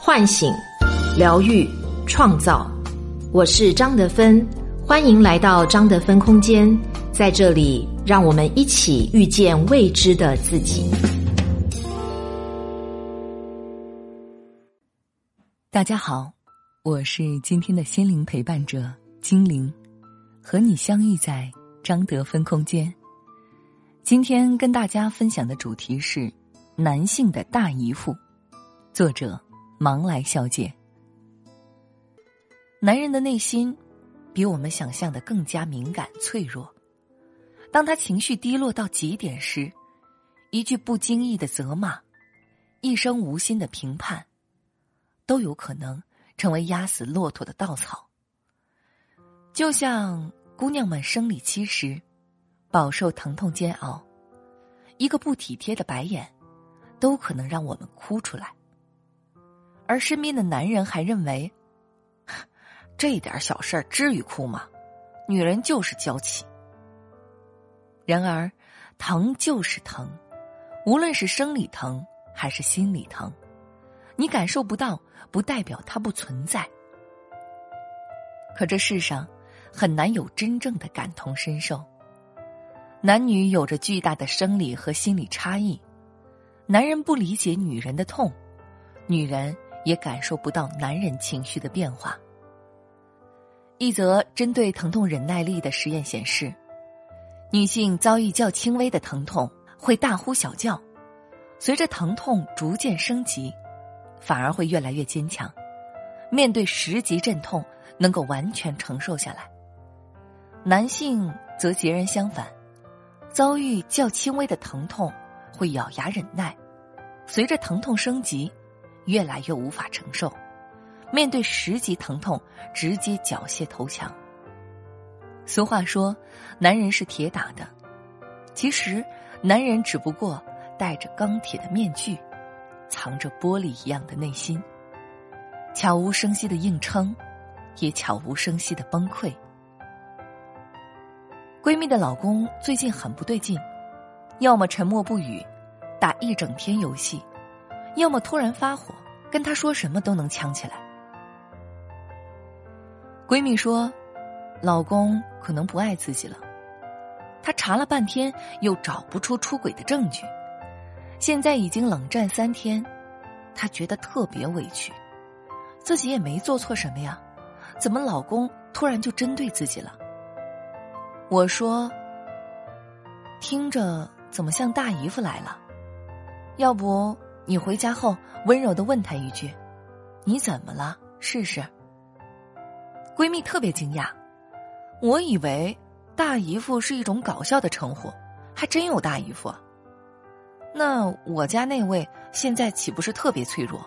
[0.00, 0.54] 唤醒、
[1.18, 1.68] 疗愈、
[2.06, 2.70] 创造。
[3.32, 4.46] 我是张德芬，
[4.86, 6.78] 欢迎来到张德芬空间。
[7.12, 10.88] 在这里，让我们一起遇见未知的自己。
[15.70, 16.32] 大家好，
[16.84, 18.90] 我是今天的心灵陪伴者
[19.20, 19.70] 精灵，
[20.40, 21.50] 和你相遇在
[21.82, 22.92] 张德芬空间。
[24.04, 26.32] 今天跟大家分享的主题是
[26.76, 28.14] 男性的大姨夫，
[28.94, 29.38] 作者
[29.78, 30.72] 忙来小姐。
[32.80, 33.76] 男人的内心
[34.32, 36.74] 比我们想象的更加敏感脆弱，
[37.72, 39.72] 当他情绪低落到极点时，
[40.50, 41.98] 一句不经意的责骂，
[42.80, 44.26] 一声无心的评判，
[45.24, 46.02] 都有可能
[46.36, 48.08] 成为压死骆驼的稻草。
[49.52, 52.00] 就像姑娘们生理期时。
[52.70, 54.04] 饱受疼痛煎熬，
[54.98, 56.30] 一个不体贴的白眼，
[57.00, 58.54] 都可能让我们哭出来。
[59.88, 61.50] 而身边的男人还认为，
[62.98, 64.68] 这点小事儿至于哭吗？
[65.26, 66.44] 女人就是娇气。
[68.04, 68.50] 然而，
[68.98, 70.10] 疼就是疼，
[70.84, 73.32] 无论是生理疼还是心理疼，
[74.14, 75.00] 你感受不到，
[75.30, 76.68] 不代表它不存在。
[78.54, 79.26] 可这世上，
[79.72, 81.82] 很难有真正的感同身受。
[83.00, 85.80] 男女有着巨大的生理和心理差异，
[86.66, 88.30] 男人不理解女人的痛，
[89.06, 92.18] 女人也感受不到男人情绪的变化。
[93.78, 96.52] 一则针对疼痛忍耐力的实验显示，
[97.50, 100.80] 女性遭遇较轻微的疼痛会大呼小叫，
[101.58, 103.52] 随着疼痛逐渐升级，
[104.20, 105.52] 反而会越来越坚强，
[106.30, 107.64] 面对十级阵痛
[107.98, 109.48] 能够完全承受下来。
[110.64, 112.46] 男性则截然相反。
[113.30, 115.12] 遭遇较轻微的疼痛，
[115.56, 116.50] 会咬牙忍耐；
[117.26, 118.50] 随着疼痛升级，
[119.08, 120.32] 越来越无法承受。
[121.10, 122.40] 面对十级疼痛，
[122.74, 124.14] 直接缴械投降。
[125.46, 126.14] 俗话说
[126.60, 127.66] ：“男人是铁打的。”
[128.52, 129.02] 其实，
[129.40, 130.42] 男人只不过
[130.78, 132.18] 戴着钢铁的面具，
[132.88, 134.62] 藏着玻璃一样的内心，
[135.74, 137.16] 悄无声息的硬撑，
[137.78, 139.32] 也悄无声息的崩溃。
[141.62, 143.58] 闺蜜的老公最近很不对劲，
[144.40, 145.42] 要么沉默不语，
[145.98, 147.22] 打一整天游戏，
[147.96, 148.94] 要么突然发火，
[149.30, 150.74] 跟她说什么都能呛起来。
[153.26, 153.92] 闺蜜说，
[154.62, 156.36] 老公可能不爱自己了，
[157.42, 160.24] 她查了半天又找不出出轨的证据，
[161.18, 162.84] 现在已经冷战三天，
[163.54, 164.92] 她觉得特别委屈，
[165.78, 167.20] 自己也没做错什么呀，
[167.78, 169.92] 怎么老公突然就针对自己了？
[171.28, 171.90] 我说
[173.40, 175.58] ：“听着怎么像大姨夫来了？
[176.56, 177.14] 要不
[177.48, 178.14] 你回家后
[178.44, 179.50] 温柔的问他一句
[180.22, 181.64] ：‘你怎么了？’试试。”
[183.16, 184.06] 闺蜜特别惊讶，
[185.00, 185.76] 我以为
[186.14, 188.12] 大姨夫是一种搞笑的称呼，
[188.54, 189.52] 还真有大姨夫。
[190.74, 193.80] 那我家那位现在岂不是特别脆弱？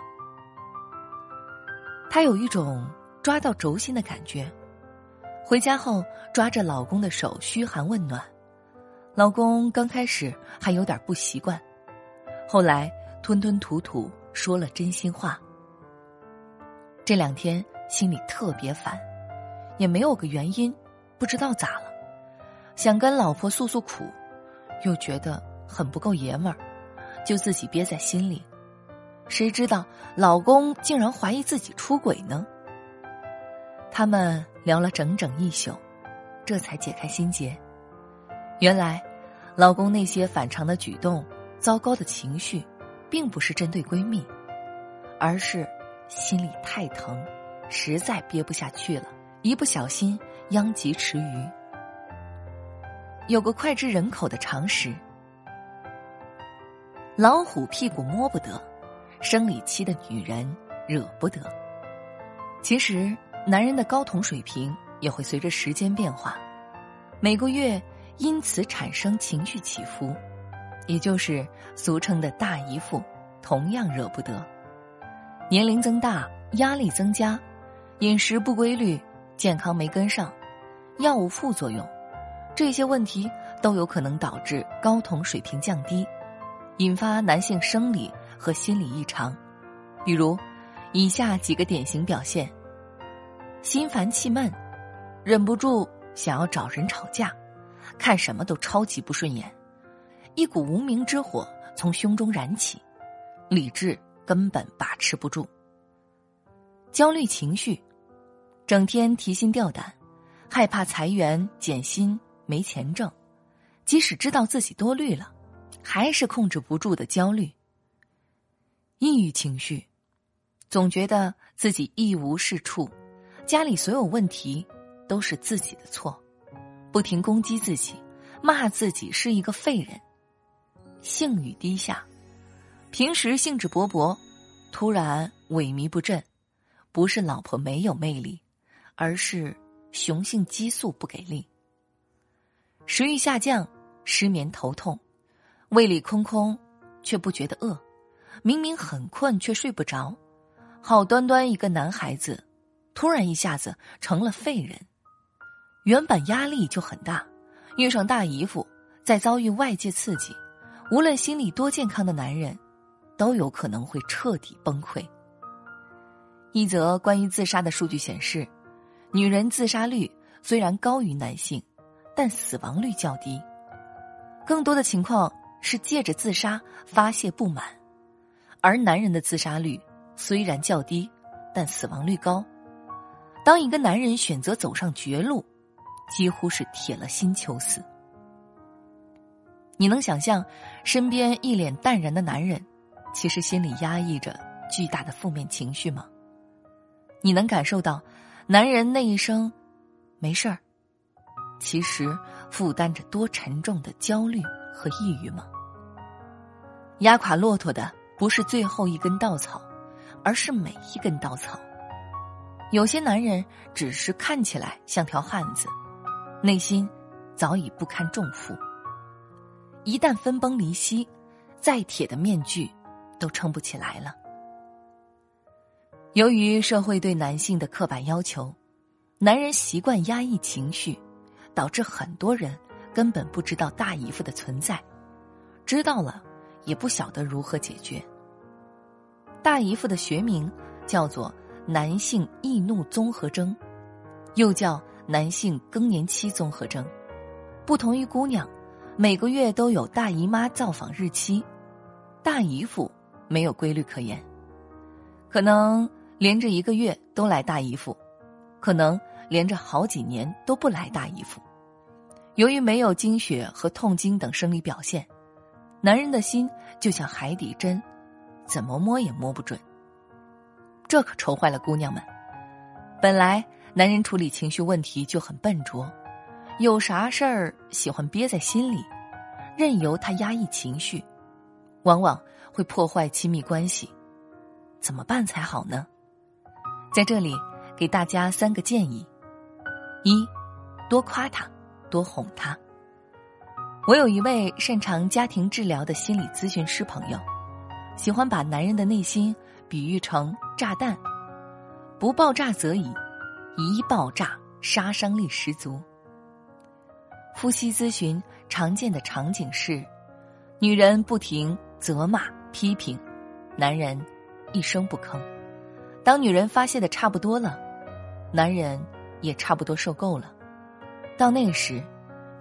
[2.10, 2.86] 她有一种
[3.22, 4.52] 抓到轴心的感觉。
[5.46, 8.20] 回家后，抓着老公的手嘘寒问暖。
[9.14, 11.62] 老公刚开始还有点不习惯，
[12.50, 15.40] 后来吞吞吐吐说了真心话。
[17.06, 19.00] 这两天心里特别烦，
[19.78, 20.74] 也没有个原因，
[21.18, 21.92] 不知道咋了，
[22.76, 24.04] 想跟老婆诉诉苦，
[24.84, 26.58] 又觉得很不够爷们儿，
[27.26, 28.44] 就自己憋在心里。
[29.28, 32.46] 谁知道老公竟然怀疑自己出轨呢？
[33.92, 34.46] 他们。
[34.64, 35.76] 聊了整整一宿，
[36.46, 37.58] 这才解开心结。
[38.60, 39.04] 原来，
[39.56, 41.26] 老公那些反常的举动、
[41.58, 42.64] 糟糕的情绪，
[43.12, 44.26] 并不是针对闺蜜，
[45.20, 45.68] 而是
[46.08, 47.24] 心里太疼，
[47.70, 49.06] 实在憋不下去了，
[49.44, 51.50] 一不小心殃及池鱼。
[53.28, 54.92] 有个脍炙人口的常识：
[57.16, 58.60] 老虎屁股摸不得，
[59.20, 60.52] 生理期的女人
[60.88, 61.42] 惹不得。
[62.64, 63.16] 其实。
[63.48, 66.38] 男人的睾酮水平也会随着时间变化，
[67.20, 67.82] 每个月
[68.18, 70.16] 因此产生情绪起伏，
[70.92, 73.02] 也就是俗称的大姨夫，
[73.42, 74.46] 同样惹不得。
[75.50, 77.40] 年龄增大，压力增加，
[78.00, 79.00] 饮食不规律，
[79.38, 80.32] 健康没跟上，
[81.00, 81.88] 药物副作用，
[82.54, 86.06] 这些问题都有可能导致睾酮水平降低，
[86.78, 89.34] 引发男性生理和心理异常，
[90.04, 90.38] 比如
[90.92, 92.52] 以下几个典型表现。
[93.62, 94.52] 心烦气闷，
[95.24, 97.32] 忍不住想要找人吵架，
[97.98, 99.50] 看什么都超级不顺眼，
[100.36, 102.82] 一股无名之火从胸中燃起，
[103.50, 105.46] 理智根本把持不住，
[106.92, 107.82] 焦虑情绪，
[108.66, 109.94] 整天提心吊胆，
[110.50, 113.12] 害怕裁员减薪没钱挣，
[113.86, 115.34] 即使知道自己多虑了，
[115.84, 117.52] 还是控制不住的焦虑。
[119.00, 119.86] 抑郁情绪，
[120.70, 122.90] 总觉得自己一无是处，
[123.46, 124.66] 家里所有问题
[125.10, 126.18] 都是自己的错，
[126.92, 127.96] 不停攻击自己，
[128.42, 130.00] 骂自己是一个废人。
[131.02, 132.06] 性欲低下，
[132.92, 134.18] 平时兴致勃勃，
[134.72, 136.24] 突然萎靡不振，
[136.92, 138.40] 不是老婆没有魅力，
[138.96, 139.56] 而是
[139.92, 141.48] 雄性激素不给力。
[142.86, 143.68] 食欲下降，
[144.06, 145.00] 失眠头痛，
[145.70, 146.58] 胃里空空，
[147.02, 147.80] 却不觉得饿，
[148.44, 150.16] 明明很困却睡不着，
[150.82, 152.44] 好端端一个男孩子，
[152.94, 154.80] 突然一下子成了废人。
[155.86, 157.26] 原本压力就很大，
[157.78, 158.68] 遇上大姨夫，
[159.04, 160.36] 再遭遇外界刺激。
[160.92, 162.60] 无论心理多健康的男人，
[163.18, 165.02] 都有可能会彻底崩溃。
[166.52, 168.46] 一则关于自杀的数据显示，
[169.14, 170.12] 女人自杀率
[170.42, 171.64] 虽然高于男性，
[172.14, 173.42] 但死亡率较低。
[174.46, 177.64] 更多的情况是借着自杀发泄不满，
[178.60, 179.80] 而男人的自杀率
[180.18, 181.10] 虽然较低，
[181.56, 182.44] 但死亡率高。
[183.46, 185.46] 当一个男人选择走上绝路，
[186.10, 187.82] 几乎是铁了心求死。
[189.82, 190.46] 你能想象，
[190.84, 192.64] 身边一脸淡然的男人，
[193.16, 194.40] 其实心里压抑着
[194.70, 196.06] 巨大的负面情绪吗？
[197.22, 198.00] 你能感受到，
[198.46, 199.52] 男人那一声
[200.22, 200.60] “没事儿”，
[201.60, 202.16] 其实
[202.52, 204.40] 负担着多沉重的焦虑
[204.72, 205.48] 和抑郁吗？
[207.00, 209.60] 压垮骆驼的不是最后一根稻草，
[210.24, 211.60] 而是每一根稻草。
[212.72, 213.44] 有些男人
[213.74, 215.68] 只是看起来像条汉子，
[216.44, 216.88] 内心
[217.36, 218.56] 早已不堪重负。
[219.84, 221.08] 一旦分崩离析，
[221.60, 222.70] 再铁的面具
[223.20, 224.16] 都撑不起来了。
[226.14, 228.54] 由于社会对男性的刻板要求，
[229.18, 231.00] 男人习惯压抑情绪，
[231.56, 232.56] 导致很多人
[232.94, 234.80] 根本不知道大姨夫的存在，
[235.66, 236.22] 知道了
[236.66, 238.04] 也不晓得如何解决。
[239.42, 240.52] 大姨夫的学名
[240.86, 241.34] 叫做
[241.66, 243.56] 男性易怒综合征，
[244.36, 246.86] 又叫男性更年期综合征，
[247.66, 248.48] 不同于姑娘。
[249.02, 251.44] 每个月都有大姨妈造访日期，
[252.22, 252.92] 大姨夫
[253.28, 254.24] 没有规律可言，
[255.28, 257.98] 可能连着一个月都来大姨夫，
[258.60, 261.42] 可能连着好几年都不来大姨夫。
[262.36, 265.04] 由于没有经血和痛经等生理表现，
[265.82, 266.48] 男人的心
[266.80, 267.82] 就像海底针，
[268.46, 269.60] 怎么摸也摸不准。
[270.88, 272.00] 这可愁坏了姑娘们。
[273.02, 273.44] 本来
[273.74, 275.92] 男人处理情绪问题就很笨拙。
[276.60, 278.84] 有啥事儿喜欢憋在心里，
[279.58, 281.04] 任由他压抑情绪，
[281.84, 282.20] 往往
[282.54, 283.90] 会破坏亲密关系。
[284.80, 285.88] 怎么办才好呢？
[286.94, 287.34] 在这里
[287.76, 289.06] 给大家三个建议：
[290.04, 290.28] 一，
[290.90, 291.50] 多夸他，
[291.90, 292.56] 多哄他。
[293.88, 297.18] 我有一位擅长家庭治疗的心理咨询师朋友，
[297.98, 299.36] 喜欢把男人的内心
[299.68, 300.96] 比喻成炸弹，
[301.98, 302.94] 不爆炸则已，
[303.58, 305.82] 一爆炸杀伤力十足。
[307.36, 309.84] 夫妻咨询常见的场景是：
[310.60, 313.00] 女人不停责骂、批评，
[313.58, 314.00] 男人
[314.54, 315.20] 一声不吭。
[316.04, 317.58] 当女人发泄的差不多了，
[318.32, 318.80] 男人
[319.22, 320.32] 也差不多受够了。
[321.18, 321.82] 到那时，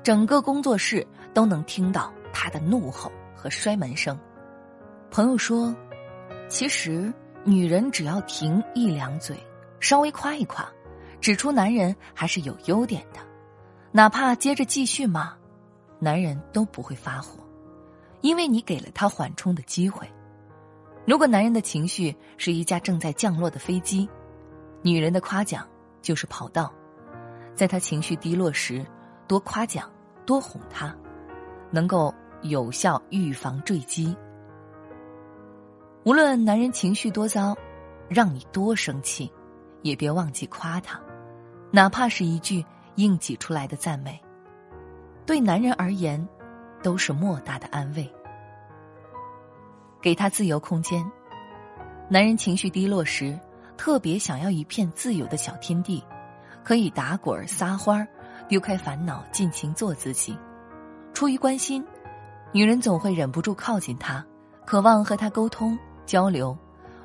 [0.02, 4.18] 整个工作室都能听到他的怒吼和摔门声。
[5.10, 5.74] 朋友说
[6.48, 7.12] ：“其实
[7.44, 9.36] 女人只要停一两嘴，
[9.78, 10.68] 稍微夸一夸，
[11.20, 13.20] 指出男人还是有优点的。”
[13.92, 15.32] 哪怕接着继续骂，
[15.98, 17.44] 男人都不会发火，
[18.20, 20.08] 因为你给了他缓冲的机会。
[21.04, 24.08] 如果男人的情绪是一架正在降落的飞机，
[24.80, 25.66] 女人的夸奖
[26.00, 26.72] 就是跑道，
[27.52, 28.86] 在他情绪低落时，
[29.26, 29.90] 多夸奖，
[30.24, 30.94] 多哄他，
[31.72, 34.16] 能够有效预防坠机。
[36.04, 37.56] 无论男人情绪多糟，
[38.08, 39.32] 让你多生气，
[39.82, 41.00] 也别忘记夸他，
[41.72, 42.64] 哪怕是一句。
[42.96, 44.20] 硬挤出来的赞美，
[45.24, 46.26] 对男人而言，
[46.82, 48.12] 都是莫大的安慰。
[50.02, 51.04] 给他自由空间。
[52.08, 53.38] 男人情绪低落时，
[53.76, 56.02] 特别想要一片自由的小天地，
[56.64, 58.06] 可以打滚撒欢
[58.48, 60.36] 丢开烦恼，尽情做自己。
[61.14, 61.86] 出于关心，
[62.52, 64.24] 女人总会忍不住靠近他，
[64.66, 66.56] 渴望和他沟通交流，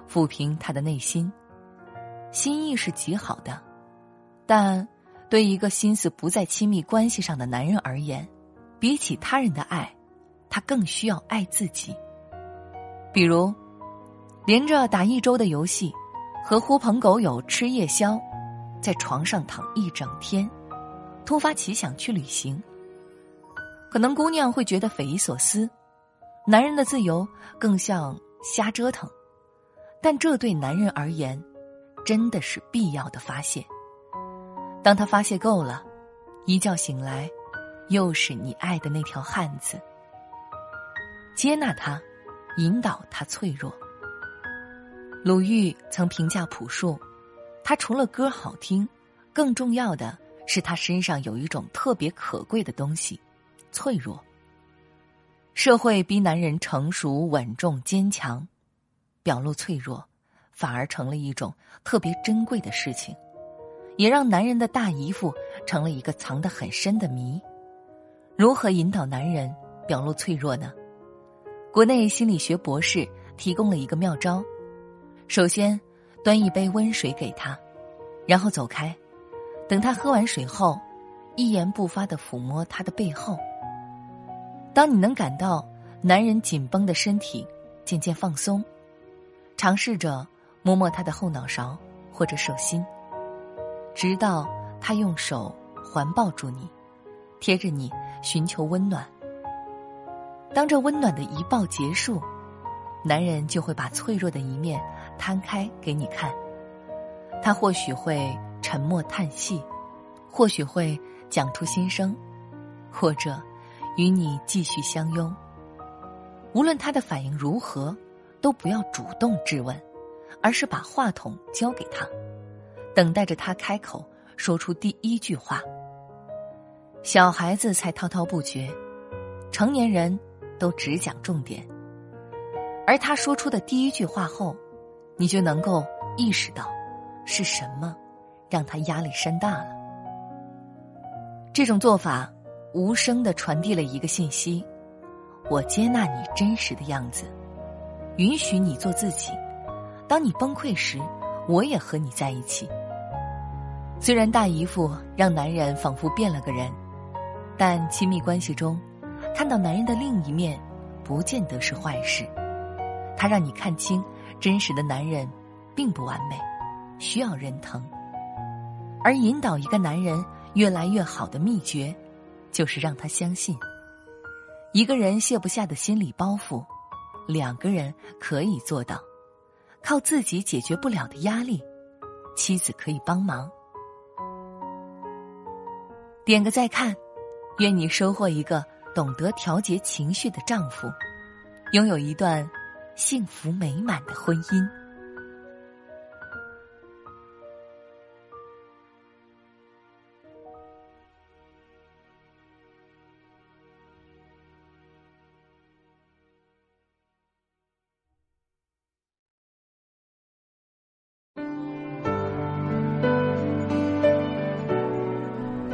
[0.10, 1.32] 抚平他的内心。
[2.32, 3.62] 心意是极好的，
[4.46, 4.88] 但。
[5.36, 8.26] 对一个心思不在亲密关系上的男人而言，
[8.80, 9.94] 比起他人的爱，
[10.50, 11.94] 他更需要爱自己。
[13.12, 13.54] 比如，
[14.46, 15.92] 连着打一周的游戏，
[16.42, 18.18] 和狐朋狗友吃夜宵，
[18.82, 20.50] 在床上躺一整天，
[21.26, 22.64] 突发奇想去旅行。
[23.92, 25.70] 可能姑娘会觉得匪夷所思，
[26.48, 27.28] 男人的自由
[27.60, 29.10] 更像瞎折腾，
[30.02, 31.44] 但这对男人而言，
[32.06, 33.62] 真的是必要的发泄。
[34.86, 35.84] 当他发泄够了，
[36.46, 37.28] 一觉醒来，
[37.90, 39.82] 又是你爱的那条汉子。
[41.36, 42.00] 接纳他，
[42.58, 43.76] 引导他脆弱。
[45.24, 47.00] 鲁豫曾评价朴树，
[47.64, 48.88] 他除了歌好听，
[49.34, 50.16] 更重要的
[50.46, 53.20] 是他身上有一种特别可贵的东西——
[53.74, 54.24] 脆弱。
[55.56, 58.48] 社会逼男人成熟、稳重、坚强，
[59.24, 60.08] 表露脆弱，
[60.52, 61.52] 反而成了一种
[61.84, 63.16] 特别珍贵的事情，
[63.98, 65.34] 也让男人的大姨夫
[65.66, 67.42] 成了一个藏得很深的谜。
[68.36, 69.54] 如何引导男人
[69.88, 70.74] 表露脆弱呢？
[71.72, 74.44] 国内心理学博士提供了一个妙招。
[75.28, 75.80] 首先，
[76.24, 77.58] 端一杯温水给他，
[78.28, 78.96] 然后走开。
[79.68, 80.80] 等他喝完水后，
[81.36, 83.38] 一言不发的抚摸他的背后。
[84.74, 85.66] 当你能感到
[86.02, 87.48] 男人紧绷的身体
[87.84, 88.64] 渐渐放松，
[89.58, 90.28] 尝试着
[90.62, 91.78] 摸摸他的后脑勺
[92.12, 92.86] 或者手心，
[93.96, 94.48] 直到
[94.80, 96.70] 他用手环抱住你，
[97.40, 97.90] 贴着你
[98.22, 99.08] 寻求温暖。
[100.54, 102.22] 当这温暖的一抱结束，
[103.04, 104.80] 男人就会把脆弱的一面。
[105.18, 106.30] 摊开给你看，
[107.42, 109.64] 他或许会沉默叹息，
[110.30, 111.00] 或许会
[111.30, 112.14] 讲出心声，
[112.92, 113.42] 或者
[113.96, 115.34] 与你继续相拥。
[116.52, 117.96] 无论他的反应如何，
[118.42, 119.82] 都不要主动质问，
[120.42, 122.06] 而是把话筒交给他，
[122.96, 124.04] 等待着他开口
[124.38, 125.62] 说出第一句话。
[127.04, 128.68] 小孩子才滔滔不绝，
[129.52, 130.18] 成年人
[130.58, 131.64] 都只讲重点，
[132.88, 134.56] 而他说出的第一句话后。
[135.18, 135.82] 你就能够
[136.18, 136.70] 意识到，
[137.26, 137.96] 是什么
[138.50, 139.68] 让他压力山大了。
[141.54, 142.30] 这种做法
[142.74, 144.62] 无声的传递了一个信息：
[145.50, 147.24] 我接纳你真实的样子，
[148.18, 149.32] 允许你做自己。
[150.06, 151.00] 当你崩溃时，
[151.48, 152.68] 我也和你在一起。
[154.00, 156.72] 虽然大姨夫让男人仿佛变了个人，
[157.58, 158.80] 但亲密关系中，
[159.36, 160.60] 看到男人的另一面，
[161.04, 162.28] 不见得是坏事。
[163.18, 164.04] 他让你看清。
[164.38, 165.28] 真实的男人，
[165.74, 166.38] 并不完美，
[167.00, 167.82] 需要人疼。
[169.02, 170.24] 而引导一个男人
[170.56, 171.96] 越来越好的秘诀，
[172.52, 173.58] 就是让他相信，
[174.74, 176.64] 一个人卸不下的心理包袱，
[177.26, 179.00] 两个人可以做到。
[179.82, 181.64] 靠自己解决不了的压力，
[182.36, 183.50] 妻子可以帮忙。
[186.26, 186.96] 点个再看，
[187.60, 188.66] 愿你收获一个
[188.96, 190.92] 懂得调节情绪的丈夫，
[191.72, 192.50] 拥有一段。
[192.96, 194.85] 幸福美满的婚姻。